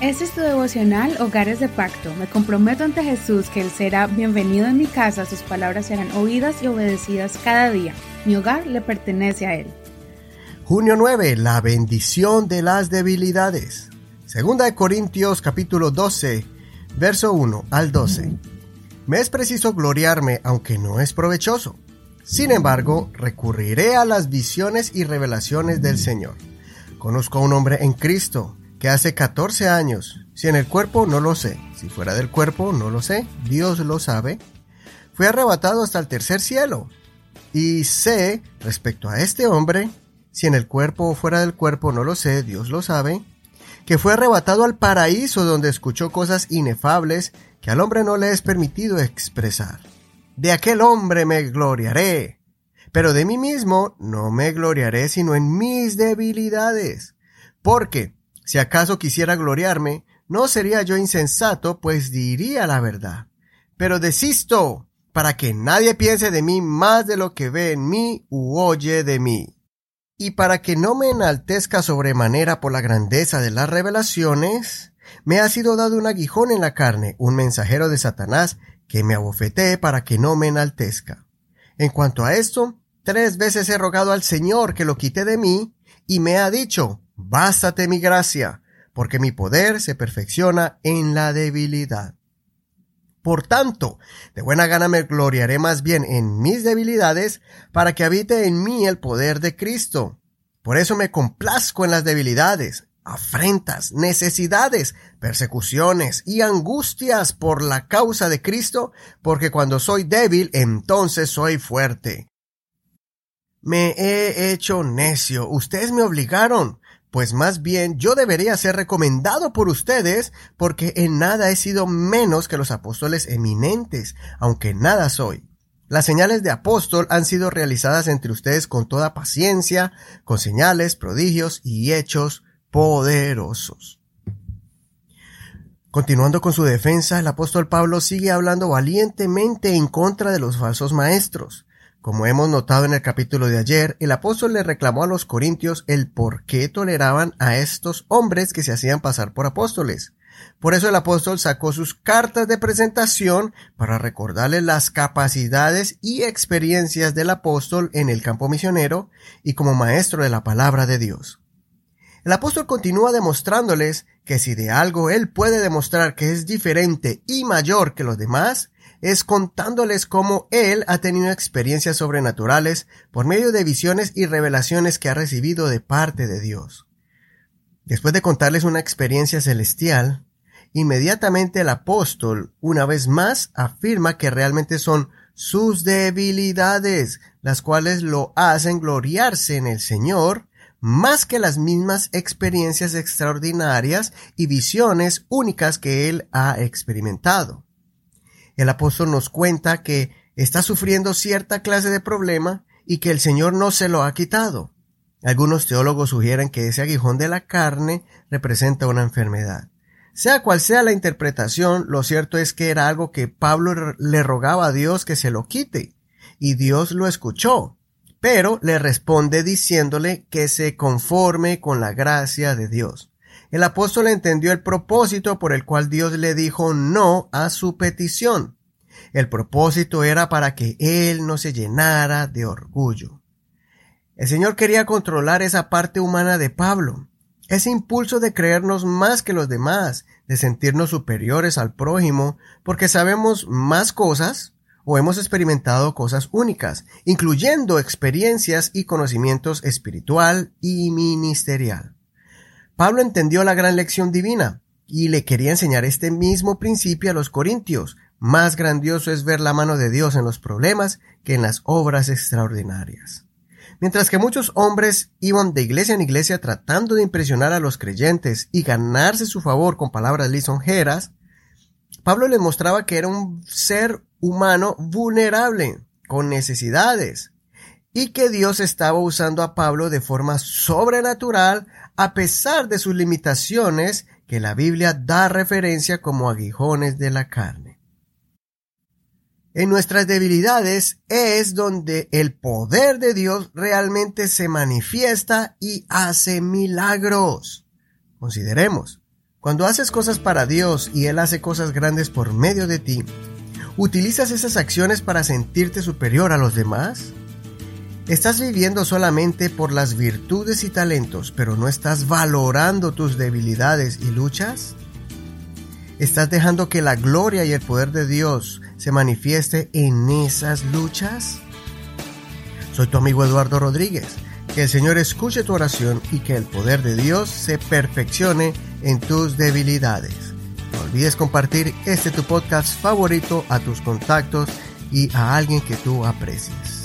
Este 0.00 0.22
es 0.22 0.30
tu 0.30 0.42
devocional 0.42 1.20
Hogares 1.20 1.58
de 1.58 1.68
Pacto. 1.68 2.14
Me 2.14 2.28
comprometo 2.30 2.84
ante 2.84 3.02
Jesús 3.02 3.48
que 3.48 3.62
Él 3.62 3.68
será 3.68 4.06
bienvenido 4.06 4.68
en 4.68 4.78
mi 4.78 4.86
casa, 4.86 5.26
sus 5.26 5.40
palabras 5.40 5.86
serán 5.86 6.12
oídas 6.12 6.62
y 6.62 6.68
obedecidas 6.68 7.36
cada 7.42 7.72
día. 7.72 7.92
Mi 8.24 8.36
hogar 8.36 8.64
le 8.68 8.80
pertenece 8.80 9.48
a 9.48 9.56
Él. 9.56 9.66
Junio 10.62 10.94
9. 10.94 11.34
La 11.34 11.60
bendición 11.60 12.46
de 12.46 12.62
las 12.62 12.90
debilidades. 12.90 13.88
Segunda 14.24 14.66
de 14.66 14.76
Corintios 14.76 15.42
capítulo 15.42 15.90
12, 15.90 16.46
verso 16.96 17.32
1 17.32 17.64
al 17.70 17.90
12. 17.90 18.38
Me 19.08 19.18
es 19.18 19.30
preciso 19.30 19.74
gloriarme 19.74 20.40
aunque 20.44 20.78
no 20.78 21.00
es 21.00 21.12
provechoso. 21.12 21.74
Sin 22.22 22.52
embargo, 22.52 23.10
recurriré 23.14 23.96
a 23.96 24.04
las 24.04 24.28
visiones 24.28 24.92
y 24.94 25.02
revelaciones 25.02 25.82
del 25.82 25.98
Señor. 25.98 26.36
Conozco 27.00 27.38
a 27.38 27.42
un 27.42 27.52
hombre 27.52 27.78
en 27.80 27.94
Cristo 27.94 28.57
que 28.78 28.88
hace 28.88 29.14
14 29.14 29.68
años, 29.68 30.20
si 30.34 30.48
en 30.48 30.56
el 30.56 30.66
cuerpo 30.66 31.06
no 31.06 31.20
lo 31.20 31.34
sé, 31.34 31.58
si 31.76 31.88
fuera 31.88 32.14
del 32.14 32.30
cuerpo 32.30 32.72
no 32.72 32.90
lo 32.90 33.02
sé, 33.02 33.26
Dios 33.44 33.80
lo 33.80 33.98
sabe, 33.98 34.38
fue 35.14 35.26
arrebatado 35.26 35.82
hasta 35.82 35.98
el 35.98 36.06
tercer 36.06 36.40
cielo. 36.40 36.88
Y 37.52 37.84
sé, 37.84 38.42
respecto 38.60 39.08
a 39.08 39.20
este 39.20 39.46
hombre, 39.46 39.90
si 40.30 40.46
en 40.46 40.54
el 40.54 40.68
cuerpo 40.68 41.08
o 41.08 41.14
fuera 41.14 41.40
del 41.40 41.54
cuerpo 41.54 41.92
no 41.92 42.04
lo 42.04 42.14
sé, 42.14 42.42
Dios 42.44 42.68
lo 42.68 42.82
sabe, 42.82 43.24
que 43.84 43.98
fue 43.98 44.12
arrebatado 44.12 44.64
al 44.64 44.76
paraíso 44.76 45.44
donde 45.44 45.68
escuchó 45.68 46.10
cosas 46.10 46.46
inefables 46.50 47.32
que 47.60 47.70
al 47.70 47.80
hombre 47.80 48.04
no 48.04 48.16
le 48.16 48.30
es 48.30 48.42
permitido 48.42 48.98
expresar. 49.00 49.80
De 50.36 50.52
aquel 50.52 50.82
hombre 50.82 51.24
me 51.24 51.42
gloriaré, 51.44 52.38
pero 52.92 53.12
de 53.12 53.24
mí 53.24 53.38
mismo 53.38 53.96
no 53.98 54.30
me 54.30 54.52
gloriaré 54.52 55.08
sino 55.08 55.34
en 55.34 55.56
mis 55.58 55.96
debilidades, 55.96 57.16
porque 57.62 58.17
si 58.48 58.56
acaso 58.56 58.98
quisiera 58.98 59.36
gloriarme, 59.36 60.06
no 60.26 60.48
sería 60.48 60.80
yo 60.80 60.96
insensato, 60.96 61.82
pues 61.82 62.10
diría 62.10 62.66
la 62.66 62.80
verdad. 62.80 63.26
Pero 63.76 64.00
desisto, 64.00 64.88
para 65.12 65.36
que 65.36 65.52
nadie 65.52 65.94
piense 65.94 66.30
de 66.30 66.40
mí 66.40 66.62
más 66.62 67.06
de 67.06 67.18
lo 67.18 67.34
que 67.34 67.50
ve 67.50 67.72
en 67.72 67.90
mí 67.90 68.26
u 68.30 68.58
oye 68.58 69.04
de 69.04 69.20
mí. 69.20 69.60
Y 70.16 70.30
para 70.30 70.62
que 70.62 70.76
no 70.76 70.94
me 70.94 71.10
enaltezca 71.10 71.82
sobremanera 71.82 72.58
por 72.58 72.72
la 72.72 72.80
grandeza 72.80 73.42
de 73.42 73.50
las 73.50 73.68
revelaciones, 73.68 74.94
me 75.26 75.40
ha 75.40 75.50
sido 75.50 75.76
dado 75.76 75.98
un 75.98 76.06
aguijón 76.06 76.50
en 76.50 76.62
la 76.62 76.72
carne, 76.72 77.16
un 77.18 77.36
mensajero 77.36 77.90
de 77.90 77.98
Satanás, 77.98 78.56
que 78.88 79.04
me 79.04 79.14
abofetee 79.14 79.76
para 79.76 80.04
que 80.04 80.16
no 80.16 80.36
me 80.36 80.48
enaltezca. 80.48 81.26
En 81.76 81.90
cuanto 81.90 82.24
a 82.24 82.32
esto, 82.32 82.80
tres 83.02 83.36
veces 83.36 83.68
he 83.68 83.76
rogado 83.76 84.10
al 84.10 84.22
Señor 84.22 84.72
que 84.72 84.86
lo 84.86 84.96
quite 84.96 85.26
de 85.26 85.36
mí, 85.36 85.76
y 86.06 86.20
me 86.20 86.38
ha 86.38 86.50
dicho, 86.50 87.02
Bástate 87.20 87.88
mi 87.88 87.98
gracia, 87.98 88.62
porque 88.92 89.18
mi 89.18 89.32
poder 89.32 89.80
se 89.80 89.96
perfecciona 89.96 90.78
en 90.84 91.14
la 91.14 91.32
debilidad. 91.32 92.14
Por 93.22 93.44
tanto, 93.44 93.98
de 94.36 94.42
buena 94.42 94.68
gana 94.68 94.86
me 94.86 95.02
gloriaré 95.02 95.58
más 95.58 95.82
bien 95.82 96.04
en 96.04 96.40
mis 96.40 96.62
debilidades, 96.62 97.40
para 97.72 97.96
que 97.96 98.04
habite 98.04 98.46
en 98.46 98.62
mí 98.62 98.86
el 98.86 98.98
poder 98.98 99.40
de 99.40 99.56
Cristo. 99.56 100.20
Por 100.62 100.78
eso 100.78 100.94
me 100.94 101.10
complazco 101.10 101.84
en 101.84 101.90
las 101.90 102.04
debilidades, 102.04 102.86
afrentas, 103.02 103.90
necesidades, 103.90 104.94
persecuciones 105.18 106.22
y 106.24 106.42
angustias 106.42 107.32
por 107.32 107.62
la 107.62 107.88
causa 107.88 108.28
de 108.28 108.40
Cristo, 108.40 108.92
porque 109.22 109.50
cuando 109.50 109.80
soy 109.80 110.04
débil, 110.04 110.50
entonces 110.52 111.30
soy 111.30 111.58
fuerte. 111.58 112.28
Me 113.60 113.90
he 113.98 114.52
hecho 114.52 114.84
necio, 114.84 115.48
ustedes 115.48 115.90
me 115.90 116.02
obligaron, 116.02 116.78
pues 117.10 117.32
más 117.32 117.62
bien 117.62 117.98
yo 117.98 118.14
debería 118.14 118.56
ser 118.56 118.76
recomendado 118.76 119.52
por 119.52 119.68
ustedes, 119.68 120.32
porque 120.56 120.92
en 120.96 121.18
nada 121.18 121.50
he 121.50 121.56
sido 121.56 121.86
menos 121.86 122.48
que 122.48 122.58
los 122.58 122.70
apóstoles 122.70 123.26
eminentes, 123.28 124.14
aunque 124.38 124.74
nada 124.74 125.08
soy. 125.08 125.48
Las 125.88 126.04
señales 126.04 126.42
de 126.42 126.50
apóstol 126.50 127.06
han 127.08 127.24
sido 127.24 127.48
realizadas 127.48 128.08
entre 128.08 128.30
ustedes 128.30 128.66
con 128.66 128.88
toda 128.88 129.14
paciencia, 129.14 129.92
con 130.24 130.38
señales, 130.38 130.96
prodigios 130.96 131.62
y 131.64 131.94
hechos 131.94 132.42
poderosos. 132.70 133.98
Continuando 135.90 136.42
con 136.42 136.52
su 136.52 136.64
defensa, 136.64 137.18
el 137.18 137.26
apóstol 137.26 137.68
Pablo 137.68 138.02
sigue 138.02 138.30
hablando 138.30 138.68
valientemente 138.68 139.74
en 139.74 139.86
contra 139.86 140.30
de 140.30 140.38
los 140.38 140.58
falsos 140.58 140.92
maestros. 140.92 141.64
Como 142.00 142.26
hemos 142.26 142.48
notado 142.48 142.84
en 142.84 142.94
el 142.94 143.02
capítulo 143.02 143.48
de 143.48 143.58
ayer, 143.58 143.96
el 143.98 144.12
apóstol 144.12 144.52
le 144.52 144.62
reclamó 144.62 145.02
a 145.02 145.08
los 145.08 145.24
corintios 145.24 145.84
el 145.88 146.08
por 146.08 146.44
qué 146.44 146.68
toleraban 146.68 147.34
a 147.40 147.56
estos 147.56 148.06
hombres 148.06 148.52
que 148.52 148.62
se 148.62 148.72
hacían 148.72 149.00
pasar 149.00 149.34
por 149.34 149.46
apóstoles. 149.46 150.14
Por 150.60 150.74
eso 150.74 150.88
el 150.88 150.94
apóstol 150.94 151.40
sacó 151.40 151.72
sus 151.72 151.94
cartas 151.94 152.46
de 152.46 152.56
presentación 152.56 153.52
para 153.76 153.98
recordarles 153.98 154.62
las 154.62 154.92
capacidades 154.92 155.98
y 156.00 156.22
experiencias 156.22 157.16
del 157.16 157.30
apóstol 157.30 157.90
en 157.92 158.08
el 158.08 158.22
campo 158.22 158.48
misionero 158.48 159.10
y 159.42 159.54
como 159.54 159.74
maestro 159.74 160.22
de 160.22 160.28
la 160.28 160.44
palabra 160.44 160.86
de 160.86 160.98
Dios. 160.98 161.40
El 162.24 162.32
apóstol 162.32 162.66
continúa 162.66 163.10
demostrándoles 163.10 164.06
que 164.24 164.38
si 164.38 164.54
de 164.54 164.70
algo 164.70 165.10
él 165.10 165.30
puede 165.30 165.60
demostrar 165.60 166.14
que 166.14 166.30
es 166.30 166.46
diferente 166.46 167.22
y 167.26 167.44
mayor 167.44 167.94
que 167.94 168.04
los 168.04 168.18
demás, 168.18 168.70
es 169.00 169.24
contándoles 169.24 170.06
cómo 170.06 170.48
él 170.50 170.84
ha 170.88 170.98
tenido 170.98 171.30
experiencias 171.30 171.96
sobrenaturales 171.96 172.88
por 173.10 173.26
medio 173.26 173.52
de 173.52 173.64
visiones 173.64 174.12
y 174.14 174.26
revelaciones 174.26 174.98
que 174.98 175.08
ha 175.08 175.14
recibido 175.14 175.68
de 175.68 175.80
parte 175.80 176.26
de 176.26 176.40
Dios. 176.40 176.86
Después 177.84 178.12
de 178.12 178.22
contarles 178.22 178.64
una 178.64 178.80
experiencia 178.80 179.40
celestial, 179.40 180.26
inmediatamente 180.72 181.60
el 181.60 181.68
apóstol, 181.68 182.52
una 182.60 182.84
vez 182.86 183.08
más, 183.08 183.50
afirma 183.54 184.18
que 184.18 184.30
realmente 184.30 184.78
son 184.78 185.10
sus 185.34 185.84
debilidades, 185.84 187.20
las 187.40 187.62
cuales 187.62 188.02
lo 188.02 188.32
hacen 188.34 188.80
gloriarse 188.80 189.56
en 189.56 189.68
el 189.68 189.80
Señor, 189.80 190.48
más 190.80 191.24
que 191.24 191.38
las 191.38 191.56
mismas 191.56 192.10
experiencias 192.12 192.94
extraordinarias 192.94 194.12
y 194.36 194.46
visiones 194.46 195.24
únicas 195.28 195.78
que 195.78 196.08
él 196.08 196.28
ha 196.32 196.60
experimentado 196.60 197.67
el 198.58 198.68
apóstol 198.68 199.10
nos 199.12 199.30
cuenta 199.30 199.82
que 199.82 200.10
está 200.34 200.62
sufriendo 200.62 201.14
cierta 201.14 201.62
clase 201.62 201.90
de 201.90 202.00
problema 202.00 202.64
y 202.84 202.98
que 202.98 203.10
el 203.10 203.20
Señor 203.20 203.54
no 203.54 203.70
se 203.70 203.88
lo 203.88 204.02
ha 204.02 204.12
quitado. 204.12 204.74
Algunos 205.22 205.66
teólogos 205.66 206.10
sugieren 206.10 206.48
que 206.48 206.66
ese 206.66 206.82
aguijón 206.82 207.18
de 207.18 207.28
la 207.28 207.46
carne 207.46 208.04
representa 208.30 208.88
una 208.88 209.02
enfermedad. 209.02 209.68
Sea 210.12 210.42
cual 210.42 210.60
sea 210.60 210.82
la 210.82 210.90
interpretación, 210.90 211.84
lo 211.88 212.02
cierto 212.02 212.36
es 212.36 212.52
que 212.52 212.70
era 212.70 212.88
algo 212.88 213.12
que 213.12 213.28
Pablo 213.28 213.94
le 213.96 214.22
rogaba 214.24 214.66
a 214.66 214.72
Dios 214.72 215.04
que 215.04 215.14
se 215.14 215.30
lo 215.30 215.46
quite, 215.46 215.94
y 216.40 216.54
Dios 216.54 216.90
lo 216.90 217.06
escuchó, 217.06 217.78
pero 218.18 218.58
le 218.60 218.80
responde 218.80 219.44
diciéndole 219.44 220.26
que 220.30 220.48
se 220.48 220.76
conforme 220.76 221.60
con 221.60 221.80
la 221.80 221.92
gracia 221.92 222.56
de 222.56 222.66
Dios. 222.66 223.12
El 223.50 223.62
apóstol 223.62 224.08
entendió 224.08 224.52
el 224.52 224.62
propósito 224.62 225.38
por 225.38 225.52
el 225.52 225.64
cual 225.64 225.88
Dios 225.88 226.12
le 226.12 226.34
dijo 226.34 226.74
no 226.74 227.28
a 227.32 227.48
su 227.48 227.76
petición. 227.78 228.56
El 229.12 229.28
propósito 229.28 230.04
era 230.04 230.28
para 230.28 230.54
que 230.54 230.76
él 230.78 231.26
no 231.26 231.38
se 231.38 231.52
llenara 231.52 232.26
de 232.26 232.44
orgullo. 232.44 233.22
El 234.16 234.28
Señor 234.28 234.56
quería 234.56 234.84
controlar 234.84 235.42
esa 235.42 235.70
parte 235.70 236.00
humana 236.00 236.36
de 236.36 236.50
Pablo, 236.50 237.08
ese 237.48 237.70
impulso 237.70 238.20
de 238.20 238.34
creernos 238.34 238.84
más 238.84 239.22
que 239.22 239.32
los 239.32 239.48
demás, 239.48 240.04
de 240.26 240.36
sentirnos 240.36 240.90
superiores 240.90 241.56
al 241.56 241.72
prójimo, 241.72 242.36
porque 242.62 242.88
sabemos 242.88 243.46
más 243.48 243.94
cosas 243.94 244.54
o 244.84 244.98
hemos 244.98 245.16
experimentado 245.18 245.94
cosas 245.94 246.28
únicas, 246.32 246.84
incluyendo 247.04 247.78
experiencias 247.78 248.70
y 248.74 248.84
conocimientos 248.84 249.64
espiritual 249.64 250.52
y 250.60 250.90
ministerial. 250.90 251.97
Pablo 252.78 253.02
entendió 253.02 253.42
la 253.42 253.54
gran 253.54 253.74
lección 253.74 254.12
divina 254.12 254.62
y 254.86 255.08
le 255.08 255.24
quería 255.24 255.50
enseñar 255.50 255.84
este 255.84 256.12
mismo 256.12 256.60
principio 256.60 257.10
a 257.10 257.12
los 257.12 257.28
corintios. 257.28 257.96
Más 258.20 258.54
grandioso 258.54 259.10
es 259.10 259.24
ver 259.24 259.40
la 259.40 259.52
mano 259.52 259.76
de 259.76 259.90
Dios 259.90 260.14
en 260.14 260.24
los 260.24 260.38
problemas 260.38 261.00
que 261.24 261.34
en 261.34 261.42
las 261.42 261.62
obras 261.64 262.08
extraordinarias. 262.08 263.26
Mientras 263.80 264.10
que 264.10 264.18
muchos 264.18 264.52
hombres 264.54 265.10
iban 265.18 265.54
de 265.54 265.62
iglesia 265.62 265.96
en 265.96 266.02
iglesia 266.02 266.40
tratando 266.40 266.94
de 266.94 267.02
impresionar 267.02 267.52
a 267.52 267.58
los 267.58 267.78
creyentes 267.78 268.48
y 268.52 268.62
ganarse 268.62 269.26
su 269.26 269.40
favor 269.40 269.76
con 269.76 269.90
palabras 269.90 270.30
lisonjeras, 270.30 271.10
Pablo 272.04 272.28
les 272.28 272.38
mostraba 272.38 272.86
que 272.86 272.98
era 272.98 273.08
un 273.08 273.44
ser 273.44 274.04
humano 274.20 274.76
vulnerable, 274.78 275.80
con 276.06 276.28
necesidades, 276.28 277.32
y 278.00 278.10
que 278.10 278.28
Dios 278.28 278.60
estaba 278.60 279.00
usando 279.00 279.42
a 279.42 279.56
Pablo 279.56 279.90
de 279.90 280.00
forma 280.00 280.38
sobrenatural 280.38 281.66
a 281.96 282.14
pesar 282.14 282.68
de 282.68 282.78
sus 282.78 282.94
limitaciones 282.94 284.06
que 284.28 284.38
la 284.38 284.54
Biblia 284.54 284.94
da 284.94 285.28
referencia 285.28 286.00
como 286.00 286.30
aguijones 286.30 286.96
de 286.98 287.10
la 287.10 287.28
carne. 287.28 287.80
En 289.52 289.68
nuestras 289.68 290.06
debilidades 290.06 291.00
es 291.08 291.56
donde 291.56 292.08
el 292.12 292.34
poder 292.34 293.00
de 293.00 293.14
Dios 293.14 293.50
realmente 293.52 294.28
se 294.28 294.46
manifiesta 294.46 295.56
y 295.58 295.84
hace 295.88 296.40
milagros. 296.40 297.66
Consideremos, 298.20 299.00
Cuando 299.40 299.66
haces 299.66 299.90
cosas 299.90 300.20
para 300.20 300.46
Dios 300.46 300.92
y 300.94 301.06
Él 301.06 301.18
hace 301.18 301.40
cosas 301.40 301.72
grandes 301.72 302.10
por 302.10 302.32
medio 302.32 302.68
de 302.68 302.78
ti, 302.78 303.04
¿utilizas 303.76 304.30
esas 304.30 304.56
acciones 304.56 305.00
para 305.00 305.24
sentirte 305.24 305.82
superior 305.82 306.32
a 306.32 306.38
los 306.38 306.54
demás? 306.54 307.12
Estás 308.08 308.40
viviendo 308.40 308.86
solamente 308.86 309.50
por 309.50 309.70
las 309.70 309.94
virtudes 309.94 310.64
y 310.64 310.70
talentos, 310.70 311.30
pero 311.30 311.56
no 311.56 311.68
estás 311.68 312.08
valorando 312.08 312.92
tus 312.92 313.18
debilidades 313.18 313.98
y 314.00 314.06
luchas? 314.06 314.74
¿Estás 315.98 316.30
dejando 316.30 316.70
que 316.70 316.80
la 316.80 316.96
gloria 316.96 317.44
y 317.44 317.52
el 317.52 317.60
poder 317.60 317.92
de 317.92 318.06
Dios 318.06 318.62
se 318.78 318.92
manifieste 318.92 319.68
en 319.74 320.08
esas 320.08 320.64
luchas? 320.72 321.40
Soy 322.72 322.86
tu 322.86 322.96
amigo 322.96 323.26
Eduardo 323.26 323.58
Rodríguez. 323.58 324.06
Que 324.54 324.62
el 324.62 324.68
Señor 324.70 324.96
escuche 324.96 325.44
tu 325.44 325.52
oración 325.52 326.00
y 326.10 326.20
que 326.20 326.34
el 326.34 326.44
poder 326.44 326.82
de 326.82 326.96
Dios 326.96 327.28
se 327.28 327.58
perfeccione 327.58 328.54
en 328.80 329.00
tus 329.00 329.36
debilidades. 329.36 330.32
No 330.72 330.80
olvides 330.80 331.14
compartir 331.14 331.74
este 331.84 332.10
tu 332.10 332.22
podcast 332.22 332.80
favorito 332.80 333.44
a 333.50 333.58
tus 333.58 333.82
contactos 333.82 334.48
y 334.90 335.14
a 335.14 335.36
alguien 335.36 335.60
que 335.60 335.76
tú 335.76 336.06
aprecies. 336.06 336.77